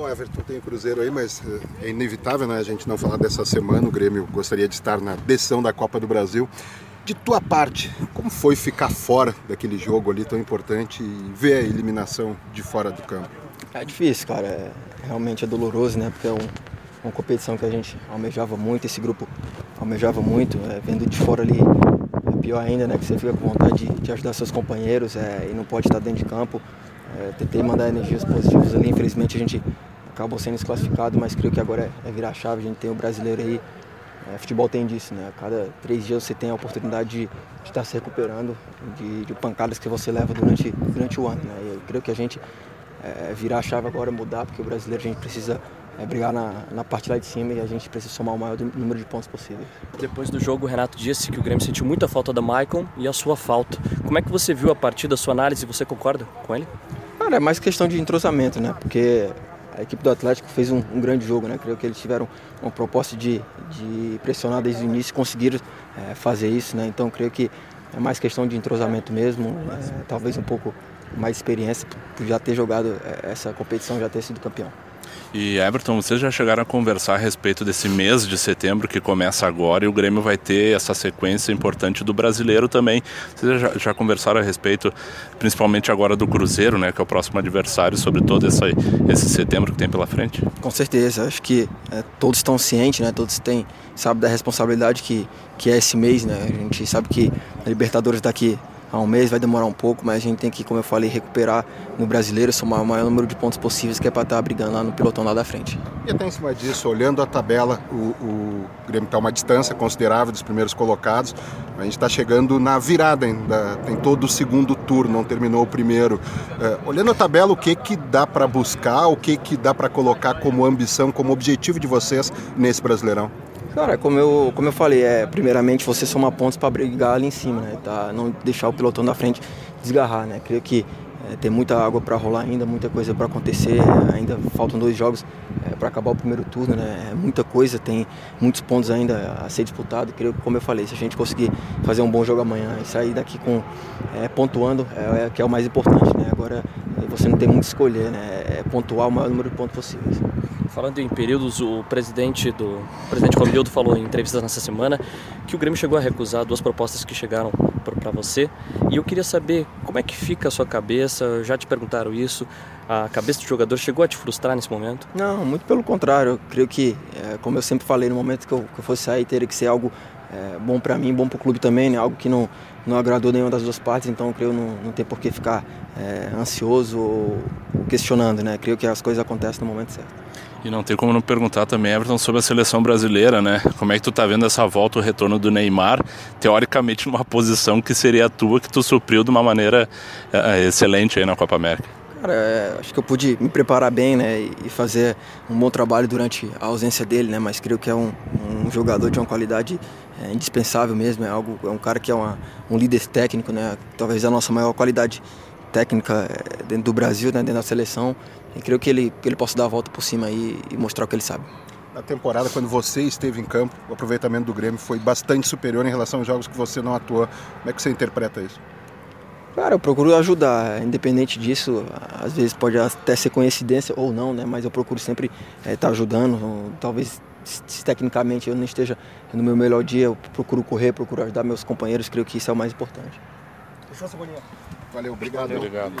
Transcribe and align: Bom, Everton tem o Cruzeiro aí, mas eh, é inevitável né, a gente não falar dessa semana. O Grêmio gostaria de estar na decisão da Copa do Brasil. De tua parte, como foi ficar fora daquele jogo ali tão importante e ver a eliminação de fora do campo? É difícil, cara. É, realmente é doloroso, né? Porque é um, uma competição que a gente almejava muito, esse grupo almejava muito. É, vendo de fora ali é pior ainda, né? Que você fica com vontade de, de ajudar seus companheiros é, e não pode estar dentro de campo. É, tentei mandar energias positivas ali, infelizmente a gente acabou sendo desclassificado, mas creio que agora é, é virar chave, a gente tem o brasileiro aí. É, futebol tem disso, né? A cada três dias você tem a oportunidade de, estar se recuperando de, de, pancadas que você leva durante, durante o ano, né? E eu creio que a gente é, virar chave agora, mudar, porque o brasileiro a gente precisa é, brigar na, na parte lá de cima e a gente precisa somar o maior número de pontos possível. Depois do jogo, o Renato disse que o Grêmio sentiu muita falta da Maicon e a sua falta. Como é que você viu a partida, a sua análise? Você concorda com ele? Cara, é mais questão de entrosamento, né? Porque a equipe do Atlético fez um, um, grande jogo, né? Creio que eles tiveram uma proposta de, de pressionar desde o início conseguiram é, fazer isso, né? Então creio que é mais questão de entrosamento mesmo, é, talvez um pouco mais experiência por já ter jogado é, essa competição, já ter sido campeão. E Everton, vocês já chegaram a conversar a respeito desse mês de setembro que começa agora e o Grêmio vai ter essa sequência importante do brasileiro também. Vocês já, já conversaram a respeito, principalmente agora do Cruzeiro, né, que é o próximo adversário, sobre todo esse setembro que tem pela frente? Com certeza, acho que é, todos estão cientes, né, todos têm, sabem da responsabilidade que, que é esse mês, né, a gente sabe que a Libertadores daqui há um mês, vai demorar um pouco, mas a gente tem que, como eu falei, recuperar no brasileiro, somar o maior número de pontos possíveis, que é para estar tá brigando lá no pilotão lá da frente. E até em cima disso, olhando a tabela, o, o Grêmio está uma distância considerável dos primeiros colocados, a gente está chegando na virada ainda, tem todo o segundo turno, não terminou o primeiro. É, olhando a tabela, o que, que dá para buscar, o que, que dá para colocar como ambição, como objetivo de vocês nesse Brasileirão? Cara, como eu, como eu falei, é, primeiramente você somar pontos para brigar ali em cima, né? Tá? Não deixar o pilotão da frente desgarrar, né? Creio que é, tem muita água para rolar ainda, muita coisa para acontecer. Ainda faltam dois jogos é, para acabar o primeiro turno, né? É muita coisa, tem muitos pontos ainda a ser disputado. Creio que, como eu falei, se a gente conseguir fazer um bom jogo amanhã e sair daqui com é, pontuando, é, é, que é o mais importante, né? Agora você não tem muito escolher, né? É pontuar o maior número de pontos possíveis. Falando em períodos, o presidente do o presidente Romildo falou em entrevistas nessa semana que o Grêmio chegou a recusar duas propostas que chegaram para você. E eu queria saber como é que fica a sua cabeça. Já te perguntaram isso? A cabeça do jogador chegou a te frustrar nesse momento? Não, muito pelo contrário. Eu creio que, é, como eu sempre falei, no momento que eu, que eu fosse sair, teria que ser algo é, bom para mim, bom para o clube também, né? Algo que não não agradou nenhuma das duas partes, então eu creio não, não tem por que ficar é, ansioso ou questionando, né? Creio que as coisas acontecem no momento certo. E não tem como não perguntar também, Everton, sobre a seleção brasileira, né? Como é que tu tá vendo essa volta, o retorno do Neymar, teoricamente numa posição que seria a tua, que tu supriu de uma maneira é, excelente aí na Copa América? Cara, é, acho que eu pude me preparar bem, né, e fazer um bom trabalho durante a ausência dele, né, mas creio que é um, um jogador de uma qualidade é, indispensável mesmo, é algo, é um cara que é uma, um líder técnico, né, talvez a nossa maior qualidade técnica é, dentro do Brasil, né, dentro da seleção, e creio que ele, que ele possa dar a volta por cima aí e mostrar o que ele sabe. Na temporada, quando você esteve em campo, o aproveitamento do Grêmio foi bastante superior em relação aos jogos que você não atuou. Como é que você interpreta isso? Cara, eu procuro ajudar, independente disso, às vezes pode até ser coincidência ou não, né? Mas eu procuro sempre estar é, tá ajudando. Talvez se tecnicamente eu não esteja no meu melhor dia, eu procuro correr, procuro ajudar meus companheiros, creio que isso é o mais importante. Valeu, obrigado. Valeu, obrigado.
Bom, 0.00 0.08
Everton 0.08 0.40
tem 0.40 0.56
o 0.56 0.62
Cruzeiro 0.62 1.02
aí, 1.02 1.10
mas 1.10 1.42
eh, 1.46 1.86
é 1.86 1.90
inevitável 1.90 2.46
né, 2.48 2.56
a 2.56 2.62
gente 2.62 2.88
não 2.88 2.96
falar 2.96 3.18
dessa 3.18 3.44
semana. 3.44 3.86
O 3.86 3.90
Grêmio 3.90 4.26
gostaria 4.32 4.66
de 4.66 4.72
estar 4.72 4.98
na 4.98 5.14
decisão 5.14 5.62
da 5.62 5.74
Copa 5.74 6.00
do 6.00 6.06
Brasil. 6.06 6.48
De 7.04 7.12
tua 7.12 7.38
parte, 7.38 7.94
como 8.14 8.30
foi 8.30 8.56
ficar 8.56 8.88
fora 8.88 9.34
daquele 9.46 9.76
jogo 9.76 10.10
ali 10.10 10.24
tão 10.24 10.38
importante 10.38 11.02
e 11.02 11.32
ver 11.34 11.56
a 11.56 11.60
eliminação 11.60 12.34
de 12.50 12.62
fora 12.62 12.90
do 12.90 13.02
campo? 13.02 13.28
É 13.74 13.84
difícil, 13.84 14.26
cara. 14.26 14.46
É, 14.46 14.70
realmente 15.06 15.44
é 15.44 15.46
doloroso, 15.46 15.98
né? 15.98 16.08
Porque 16.08 16.28
é 16.28 16.32
um, 16.32 16.48
uma 17.04 17.12
competição 17.12 17.58
que 17.58 17.66
a 17.66 17.70
gente 17.70 17.94
almejava 18.10 18.56
muito, 18.56 18.86
esse 18.86 19.02
grupo 19.02 19.28
almejava 19.78 20.22
muito. 20.22 20.56
É, 20.70 20.80
vendo 20.82 21.06
de 21.06 21.18
fora 21.18 21.42
ali 21.42 21.58
é 21.60 22.40
pior 22.40 22.64
ainda, 22.64 22.86
né? 22.86 22.96
Que 22.96 23.04
você 23.04 23.18
fica 23.18 23.34
com 23.34 23.48
vontade 23.48 23.84
de, 23.84 24.00
de 24.00 24.12
ajudar 24.12 24.32
seus 24.32 24.50
companheiros 24.50 25.14
é, 25.14 25.46
e 25.50 25.54
não 25.54 25.64
pode 25.64 25.88
estar 25.88 25.98
dentro 25.98 26.24
de 26.24 26.24
campo. 26.24 26.58
É, 27.18 27.32
tentei 27.38 27.62
mandar 27.62 27.88
energias 27.88 28.24
positivas 28.24 28.74
ali, 28.74 28.90
infelizmente 28.90 29.36
a 29.36 29.40
gente 29.40 29.62
acabou 30.20 30.38
sendo 30.38 30.54
desclassificado, 30.54 31.18
mas 31.18 31.34
creio 31.34 31.52
que 31.52 31.60
agora 31.60 31.90
é, 32.04 32.08
é 32.08 32.12
virar 32.12 32.34
chave, 32.34 32.62
a 32.62 32.64
gente 32.68 32.76
tem 32.76 32.90
o 32.90 32.94
brasileiro 32.94 33.40
aí. 33.40 33.60
É, 34.32 34.38
futebol 34.38 34.68
tem 34.68 34.86
disso, 34.86 35.14
né? 35.14 35.28
A 35.28 35.40
cada 35.40 35.68
três 35.82 36.06
dias 36.06 36.22
você 36.22 36.34
tem 36.34 36.50
a 36.50 36.54
oportunidade 36.54 37.08
de, 37.08 37.28
estar 37.64 37.84
se 37.84 37.94
recuperando 37.94 38.56
de, 38.96 39.24
de, 39.24 39.34
pancadas 39.34 39.78
que 39.78 39.88
você 39.88 40.12
leva 40.12 40.34
durante, 40.34 40.70
durante 40.70 41.18
o 41.18 41.26
ano, 41.26 41.40
né? 41.42 41.58
E 41.62 41.74
eu 41.74 41.80
creio 41.86 42.02
que 42.02 42.10
a 42.10 42.14
gente 42.14 42.38
é, 43.02 43.32
virar 43.34 43.62
chave 43.62 43.88
agora, 43.88 44.10
mudar, 44.10 44.44
porque 44.44 44.60
o 44.60 44.64
brasileiro 44.64 45.02
a 45.02 45.08
gente 45.08 45.18
precisa 45.18 45.60
é, 45.98 46.04
brigar 46.04 46.32
na, 46.32 46.64
na 46.70 46.84
parte 46.84 47.08
lá 47.08 47.16
de 47.16 47.24
cima 47.24 47.54
e 47.54 47.60
a 47.60 47.66
gente 47.66 47.88
precisa 47.88 48.12
somar 48.12 48.34
o 48.34 48.38
maior 48.38 48.58
número 48.74 48.98
de 48.98 49.06
pontos 49.06 49.26
possível. 49.26 49.64
Depois 49.98 50.28
do 50.28 50.38
jogo, 50.38 50.66
o 50.66 50.68
Renato 50.68 50.98
disse 50.98 51.30
que 51.30 51.40
o 51.40 51.42
Grêmio 51.42 51.64
sentiu 51.64 51.86
muita 51.86 52.06
falta 52.06 52.32
da 52.32 52.42
Maicon 52.42 52.86
e 52.98 53.08
a 53.08 53.12
sua 53.12 53.36
falta. 53.36 53.78
Como 54.04 54.18
é 54.18 54.22
que 54.22 54.30
você 54.30 54.52
viu 54.52 54.70
a 54.70 54.76
partida, 54.76 55.14
a 55.14 55.16
sua 55.16 55.32
análise? 55.32 55.64
Você 55.64 55.84
concorda 55.84 56.26
com 56.46 56.54
ele? 56.54 56.66
Cara, 57.30 57.38
é 57.40 57.44
mais 57.44 57.60
questão 57.60 57.86
de 57.86 58.00
entrosamento, 58.00 58.60
né? 58.60 58.74
Porque 58.80 59.30
a 59.78 59.82
equipe 59.82 60.02
do 60.02 60.10
Atlético 60.10 60.48
fez 60.48 60.68
um, 60.72 60.82
um, 60.92 61.00
grande 61.00 61.24
jogo, 61.24 61.46
né? 61.46 61.56
Creio 61.62 61.76
que 61.76 61.86
eles 61.86 61.96
tiveram 61.96 62.26
uma 62.60 62.72
proposta 62.72 63.16
de, 63.16 63.40
de 63.70 64.18
pressionar 64.20 64.60
desde 64.60 64.82
o 64.82 64.84
início 64.84 65.14
conseguiram 65.14 65.60
é, 65.96 66.16
fazer 66.16 66.48
isso, 66.48 66.76
né? 66.76 66.88
Então 66.88 67.08
creio 67.08 67.30
que 67.30 67.48
é 67.96 68.00
mais 68.00 68.18
questão 68.18 68.48
de 68.48 68.56
entrosamento 68.56 69.12
mesmo, 69.12 69.56
é, 69.70 70.02
talvez 70.08 70.36
um 70.36 70.42
pouco 70.42 70.74
mais 71.16 71.36
experiência 71.36 71.86
por 72.16 72.26
já 72.26 72.36
ter 72.40 72.56
jogado 72.56 73.00
é, 73.04 73.30
essa 73.30 73.52
competição, 73.52 74.00
já 74.00 74.08
ter 74.08 74.22
sido 74.22 74.40
campeão. 74.40 74.72
E 75.32 75.58
Everton, 75.58 76.00
vocês 76.02 76.18
já 76.18 76.30
chegaram 76.30 76.62
a 76.62 76.66
conversar 76.66 77.14
a 77.14 77.18
respeito 77.18 77.64
desse 77.64 77.88
mês 77.88 78.26
de 78.26 78.36
setembro 78.36 78.88
que 78.88 79.00
começa 79.00 79.46
agora 79.46 79.84
e 79.84 79.88
o 79.88 79.92
Grêmio 79.92 80.20
vai 80.20 80.36
ter 80.36 80.74
essa 80.74 80.92
sequência 80.92 81.52
importante 81.52 82.02
do 82.02 82.12
brasileiro 82.12 82.68
também. 82.68 83.00
Vocês 83.36 83.60
já, 83.60 83.72
já 83.78 83.94
conversaram 83.94 84.40
a 84.40 84.42
respeito, 84.42 84.92
principalmente 85.38 85.92
agora 85.92 86.16
do 86.16 86.26
Cruzeiro, 86.26 86.76
né, 86.78 86.90
que 86.90 87.00
é 87.00 87.04
o 87.04 87.06
próximo 87.06 87.38
adversário, 87.38 87.96
sobre 87.96 88.22
todo 88.22 88.46
esse 88.46 89.28
setembro 89.28 89.72
que 89.72 89.78
tem 89.78 89.88
pela 89.88 90.06
frente? 90.06 90.42
Com 90.60 90.70
certeza, 90.70 91.24
acho 91.24 91.40
que 91.40 91.68
é, 91.92 92.02
todos 92.18 92.40
estão 92.40 92.58
cientes, 92.58 93.00
né, 93.00 93.12
todos 93.12 93.38
têm, 93.38 93.64
sabem 93.94 94.20
da 94.20 94.28
responsabilidade 94.28 95.02
que, 95.02 95.28
que 95.56 95.70
é 95.70 95.76
esse 95.76 95.96
mês, 95.96 96.24
né, 96.24 96.38
a 96.42 96.52
gente 96.52 96.84
sabe 96.86 97.08
que 97.08 97.32
a 97.64 97.68
Libertadores 97.68 98.20
daqui 98.20 98.58
há 98.92 98.98
um 98.98 99.06
mês, 99.06 99.30
vai 99.30 99.38
demorar 99.38 99.66
um 99.66 99.72
pouco, 99.72 100.04
mas 100.04 100.16
a 100.16 100.20
gente 100.20 100.38
tem 100.38 100.50
que, 100.50 100.64
como 100.64 100.78
eu 100.78 100.84
falei, 100.84 101.08
recuperar 101.08 101.64
no 101.98 102.06
brasileiro, 102.06 102.52
somar 102.52 102.82
o 102.82 102.86
maior 102.86 103.04
número 103.04 103.26
de 103.26 103.36
pontos 103.36 103.58
possíveis, 103.58 103.98
que 103.98 104.08
é 104.08 104.10
para 104.10 104.22
estar 104.22 104.36
tá 104.36 104.42
brigando 104.42 104.72
lá 104.72 104.82
no 104.82 104.92
pilotão 104.92 105.24
lá 105.24 105.34
da 105.34 105.44
frente. 105.44 105.78
E 106.06 106.10
até 106.10 106.26
em 106.26 106.30
cima 106.30 106.54
disso, 106.54 106.88
olhando 106.88 107.22
a 107.22 107.26
tabela, 107.26 107.80
o, 107.92 107.94
o 107.94 108.64
Grêmio 108.86 109.06
está 109.06 109.18
uma 109.18 109.30
distância 109.30 109.74
considerável 109.74 110.32
dos 110.32 110.42
primeiros 110.42 110.74
colocados, 110.74 111.34
a 111.78 111.84
gente 111.84 111.92
está 111.92 112.08
chegando 112.08 112.58
na 112.60 112.78
virada 112.78 113.26
ainda, 113.26 113.76
tem 113.86 113.96
todo 113.96 114.24
o 114.24 114.28
segundo 114.28 114.74
turno, 114.74 115.12
não 115.12 115.24
terminou 115.24 115.62
o 115.62 115.66
primeiro. 115.66 116.20
É, 116.60 116.78
olhando 116.86 117.10
a 117.10 117.14
tabela, 117.14 117.52
o 117.52 117.56
que, 117.56 117.74
que 117.74 117.96
dá 117.96 118.26
para 118.26 118.46
buscar, 118.46 119.06
o 119.06 119.16
que, 119.16 119.36
que 119.36 119.56
dá 119.56 119.74
para 119.74 119.88
colocar 119.88 120.34
como 120.34 120.64
ambição, 120.64 121.10
como 121.10 121.32
objetivo 121.32 121.80
de 121.80 121.86
vocês 121.86 122.32
nesse 122.56 122.82
Brasileirão? 122.82 123.30
Cara, 123.74 123.96
como 123.96 124.18
eu, 124.18 124.52
como 124.54 124.66
eu 124.66 124.72
falei, 124.72 125.04
é, 125.04 125.26
primeiramente 125.26 125.86
você 125.86 126.04
somar 126.04 126.32
pontos 126.32 126.56
para 126.56 126.68
brigar 126.68 127.14
ali 127.14 127.26
em 127.26 127.30
cima, 127.30 127.60
né? 127.60 127.76
Tá? 127.84 128.12
Não 128.12 128.34
deixar 128.44 128.68
o 128.68 128.72
pilotão 128.72 129.04
da 129.04 129.14
frente 129.14 129.40
desgarrar, 129.80 130.26
né? 130.26 130.40
Creio 130.44 130.60
que 130.60 130.84
é, 131.30 131.36
tem 131.36 131.50
muita 131.50 131.78
água 131.78 132.00
para 132.00 132.16
rolar 132.16 132.40
ainda, 132.40 132.66
muita 132.66 132.88
coisa 132.88 133.14
para 133.14 133.26
acontecer. 133.26 133.78
Ainda 134.12 134.36
faltam 134.56 134.76
dois 134.76 134.96
jogos 134.96 135.24
é, 135.64 135.76
para 135.76 135.86
acabar 135.86 136.10
o 136.10 136.16
primeiro 136.16 136.42
turno, 136.44 136.74
né? 136.74 137.10
É 137.12 137.14
muita 137.14 137.44
coisa, 137.44 137.78
tem 137.78 138.08
muitos 138.40 138.60
pontos 138.60 138.90
ainda 138.90 139.36
a 139.40 139.48
ser 139.48 139.62
disputado. 139.62 140.12
Creio 140.14 140.34
que, 140.34 140.42
como 140.42 140.56
eu 140.56 140.60
falei, 140.60 140.84
se 140.88 140.94
a 140.94 140.98
gente 140.98 141.16
conseguir 141.16 141.52
fazer 141.84 142.02
um 142.02 142.10
bom 142.10 142.24
jogo 142.24 142.40
amanhã 142.40 142.76
e 142.82 142.84
sair 142.84 143.14
daqui 143.14 143.38
com 143.38 143.62
é, 144.20 144.26
pontuando, 144.26 144.84
é, 144.96 145.26
é, 145.26 145.30
que 145.30 145.40
é 145.40 145.44
o 145.44 145.48
mais 145.48 145.64
importante, 145.64 146.16
né? 146.16 146.28
Agora 146.32 146.64
você 147.08 147.28
não 147.28 147.38
tem 147.38 147.46
muito 147.46 147.64
escolher, 147.64 148.10
né? 148.10 148.42
É 148.58 148.64
pontuar 148.68 149.06
o 149.06 149.12
maior 149.12 149.28
número 149.30 149.48
de 149.48 149.54
pontos 149.54 149.76
possíveis. 149.76 150.20
Falando 150.70 151.00
em 151.00 151.08
períodos, 151.08 151.60
o 151.60 151.82
presidente 151.88 152.52
do 152.52 152.76
o 152.76 153.08
presidente 153.10 153.36
Romildo 153.36 153.68
falou 153.68 153.96
em 153.96 154.04
entrevistas 154.04 154.40
nessa 154.40 154.60
semana 154.60 155.00
que 155.46 155.56
o 155.56 155.58
Grêmio 155.58 155.76
chegou 155.76 155.98
a 155.98 156.00
recusar 156.00 156.44
duas 156.44 156.60
propostas 156.60 157.04
que 157.04 157.12
chegaram 157.12 157.50
para 158.00 158.12
você. 158.12 158.48
E 158.88 158.96
eu 158.96 159.02
queria 159.02 159.24
saber 159.24 159.66
como 159.84 159.98
é 159.98 160.02
que 160.02 160.16
fica 160.16 160.46
a 160.46 160.50
sua 160.50 160.64
cabeça. 160.64 161.42
Já 161.42 161.58
te 161.58 161.66
perguntaram 161.66 162.14
isso? 162.14 162.46
A 162.88 163.08
cabeça 163.08 163.40
do 163.40 163.46
jogador 163.48 163.76
chegou 163.78 164.04
a 164.04 164.08
te 164.08 164.16
frustrar 164.16 164.54
nesse 164.54 164.70
momento? 164.70 165.08
Não, 165.12 165.44
muito 165.44 165.64
pelo 165.64 165.82
contrário. 165.82 166.32
Eu 166.32 166.40
creio 166.48 166.68
que, 166.68 166.96
é, 167.16 167.36
como 167.38 167.58
eu 167.58 167.62
sempre 167.62 167.84
falei, 167.84 168.08
no 168.08 168.14
momento 168.14 168.46
que 168.46 168.52
eu, 168.52 168.60
que 168.72 168.78
eu 168.78 168.84
fosse 168.84 169.02
sair, 169.02 169.24
teria 169.24 169.48
que 169.48 169.54
ser 169.54 169.66
algo 169.66 169.90
é, 170.32 170.58
bom 170.58 170.78
para 170.78 170.96
mim, 170.96 171.12
bom 171.12 171.28
para 171.28 171.36
o 171.36 171.38
clube 171.38 171.58
também, 171.58 171.90
né? 171.90 171.98
Algo 171.98 172.16
que 172.16 172.28
não 172.28 172.48
não 172.86 172.96
agradou 172.96 173.30
nenhuma 173.30 173.50
das 173.50 173.62
duas 173.62 173.78
partes, 173.78 174.08
então 174.08 174.28
eu 174.28 174.32
creio 174.32 174.52
não, 174.52 174.74
não 174.84 174.92
tem 174.92 175.04
por 175.04 175.20
que 175.20 175.30
ficar 175.30 175.62
é, 175.98 176.30
ansioso 176.34 176.98
ou 176.98 177.38
questionando, 177.88 178.42
né? 178.42 178.58
Creio 178.58 178.76
que 178.76 178.86
as 178.86 179.02
coisas 179.02 179.20
acontecem 179.20 179.60
no 179.60 179.66
momento 179.66 179.90
certo. 179.90 180.08
E 180.64 180.70
não 180.70 180.82
tem 180.82 180.94
como 180.94 181.12
não 181.12 181.22
perguntar 181.22 181.64
também, 181.64 181.92
Everton, 181.92 182.18
sobre 182.18 182.38
a 182.38 182.42
seleção 182.42 182.82
brasileira, 182.82 183.40
né? 183.40 183.62
Como 183.78 183.92
é 183.92 183.96
que 183.96 184.02
tu 184.02 184.12
tá 184.12 184.26
vendo 184.26 184.44
essa 184.44 184.66
volta, 184.66 184.98
o 184.98 185.02
retorno 185.02 185.38
do 185.38 185.50
Neymar, 185.50 186.04
teoricamente 186.38 187.06
numa 187.06 187.24
posição 187.24 187.80
que 187.80 187.94
seria 187.94 188.26
a 188.26 188.28
tua, 188.28 188.60
que 188.60 188.68
tu 188.68 188.82
supriu 188.82 189.24
de 189.24 189.30
uma 189.30 189.42
maneira 189.42 189.88
é, 190.32 190.66
excelente 190.66 191.18
aí 191.18 191.24
na 191.24 191.34
Copa 191.34 191.56
América? 191.56 191.99
Cara, 192.20 192.34
é, 192.34 192.76
acho 192.78 192.92
que 192.92 192.98
eu 192.98 193.02
pude 193.02 193.38
me 193.40 193.48
preparar 193.48 193.90
bem, 193.90 194.14
né, 194.14 194.40
e 194.40 194.68
fazer 194.68 195.16
um 195.48 195.58
bom 195.58 195.70
trabalho 195.70 196.06
durante 196.06 196.50
a 196.60 196.66
ausência 196.66 197.06
dele, 197.06 197.30
né, 197.30 197.38
mas 197.38 197.60
creio 197.60 197.78
que 197.78 197.88
é 197.88 197.94
um, 197.94 198.12
um 198.62 198.70
jogador 198.70 199.10
de 199.10 199.18
uma 199.18 199.24
qualidade 199.24 199.80
é, 200.22 200.30
indispensável 200.30 200.94
mesmo, 200.94 201.24
é 201.24 201.30
algo, 201.30 201.58
é 201.64 201.70
um 201.70 201.78
cara 201.78 201.98
que 201.98 202.10
é 202.10 202.14
uma, 202.14 202.38
um 202.70 202.76
líder 202.76 203.06
técnico, 203.06 203.52
né, 203.52 203.78
talvez 203.96 204.22
a 204.22 204.30
nossa 204.30 204.52
maior 204.52 204.74
qualidade 204.74 205.22
técnica 205.72 206.28
é, 206.28 206.62
dentro 206.64 206.84
do 206.84 206.92
Brasil, 206.92 207.32
né, 207.32 207.38
dentro 207.38 207.54
da 207.54 207.62
seleção, 207.62 208.14
e 208.54 208.60
creio 208.60 208.78
que 208.78 208.90
ele, 208.90 209.10
que 209.22 209.26
ele 209.26 209.36
possa 209.36 209.56
dar 209.56 209.64
a 209.64 209.68
volta 209.68 209.90
por 209.90 210.02
cima 210.02 210.26
aí 210.26 210.60
e 210.70 210.76
mostrar 210.76 211.06
o 211.06 211.08
que 211.08 211.14
ele 211.14 211.22
sabe. 211.22 211.44
Na 211.94 212.02
temporada, 212.02 212.50
quando 212.50 212.68
você 212.68 213.00
esteve 213.02 213.40
em 213.40 213.44
campo, 213.44 213.74
o 213.88 213.94
aproveitamento 213.94 214.44
do 214.44 214.54
Grêmio 214.54 214.78
foi 214.78 214.98
bastante 214.98 215.48
superior 215.48 215.86
em 215.86 215.88
relação 215.88 216.20
aos 216.20 216.26
jogos 216.26 216.46
que 216.46 216.56
você 216.56 216.80
não 216.80 216.94
atuou. 216.94 217.26
Como 217.26 217.70
é 217.70 217.72
que 217.72 217.82
você 217.82 217.90
interpreta 217.90 218.40
isso? 218.40 218.60
Cara, 219.54 219.74
eu 219.74 219.78
procuro 219.78 220.14
ajudar, 220.14 220.82
independente 220.82 221.38
disso, 221.38 221.84
às 222.20 222.32
vezes 222.32 222.52
pode 222.52 222.78
até 222.78 223.16
ser 223.16 223.30
coincidência 223.30 223.94
ou 223.98 224.12
não, 224.12 224.32
né? 224.32 224.44
Mas 224.46 224.64
eu 224.64 224.70
procuro 224.70 225.00
sempre 225.00 225.30
estar 225.58 225.70
é, 225.70 225.76
tá 225.76 225.88
ajudando. 225.88 226.72
Talvez 226.80 227.20
se 227.44 227.84
tecnicamente 227.84 228.48
eu 228.48 228.54
não 228.54 228.64
esteja 228.64 228.96
no 229.32 229.42
meu 229.42 229.56
melhor 229.56 229.82
dia, 229.82 230.04
eu 230.04 230.16
procuro 230.32 230.62
correr, 230.62 230.92
procuro 230.92 231.22
ajudar 231.22 231.42
meus 231.42 231.64
companheiros, 231.64 232.08
creio 232.08 232.24
que 232.24 232.38
isso 232.38 232.50
é 232.50 232.54
o 232.54 232.56
mais 232.56 232.72
importante. 232.72 233.20
Valeu, 234.92 235.12
obrigado. 235.12 235.42
Valeu, 235.42 235.58
obrigado. 235.58 235.92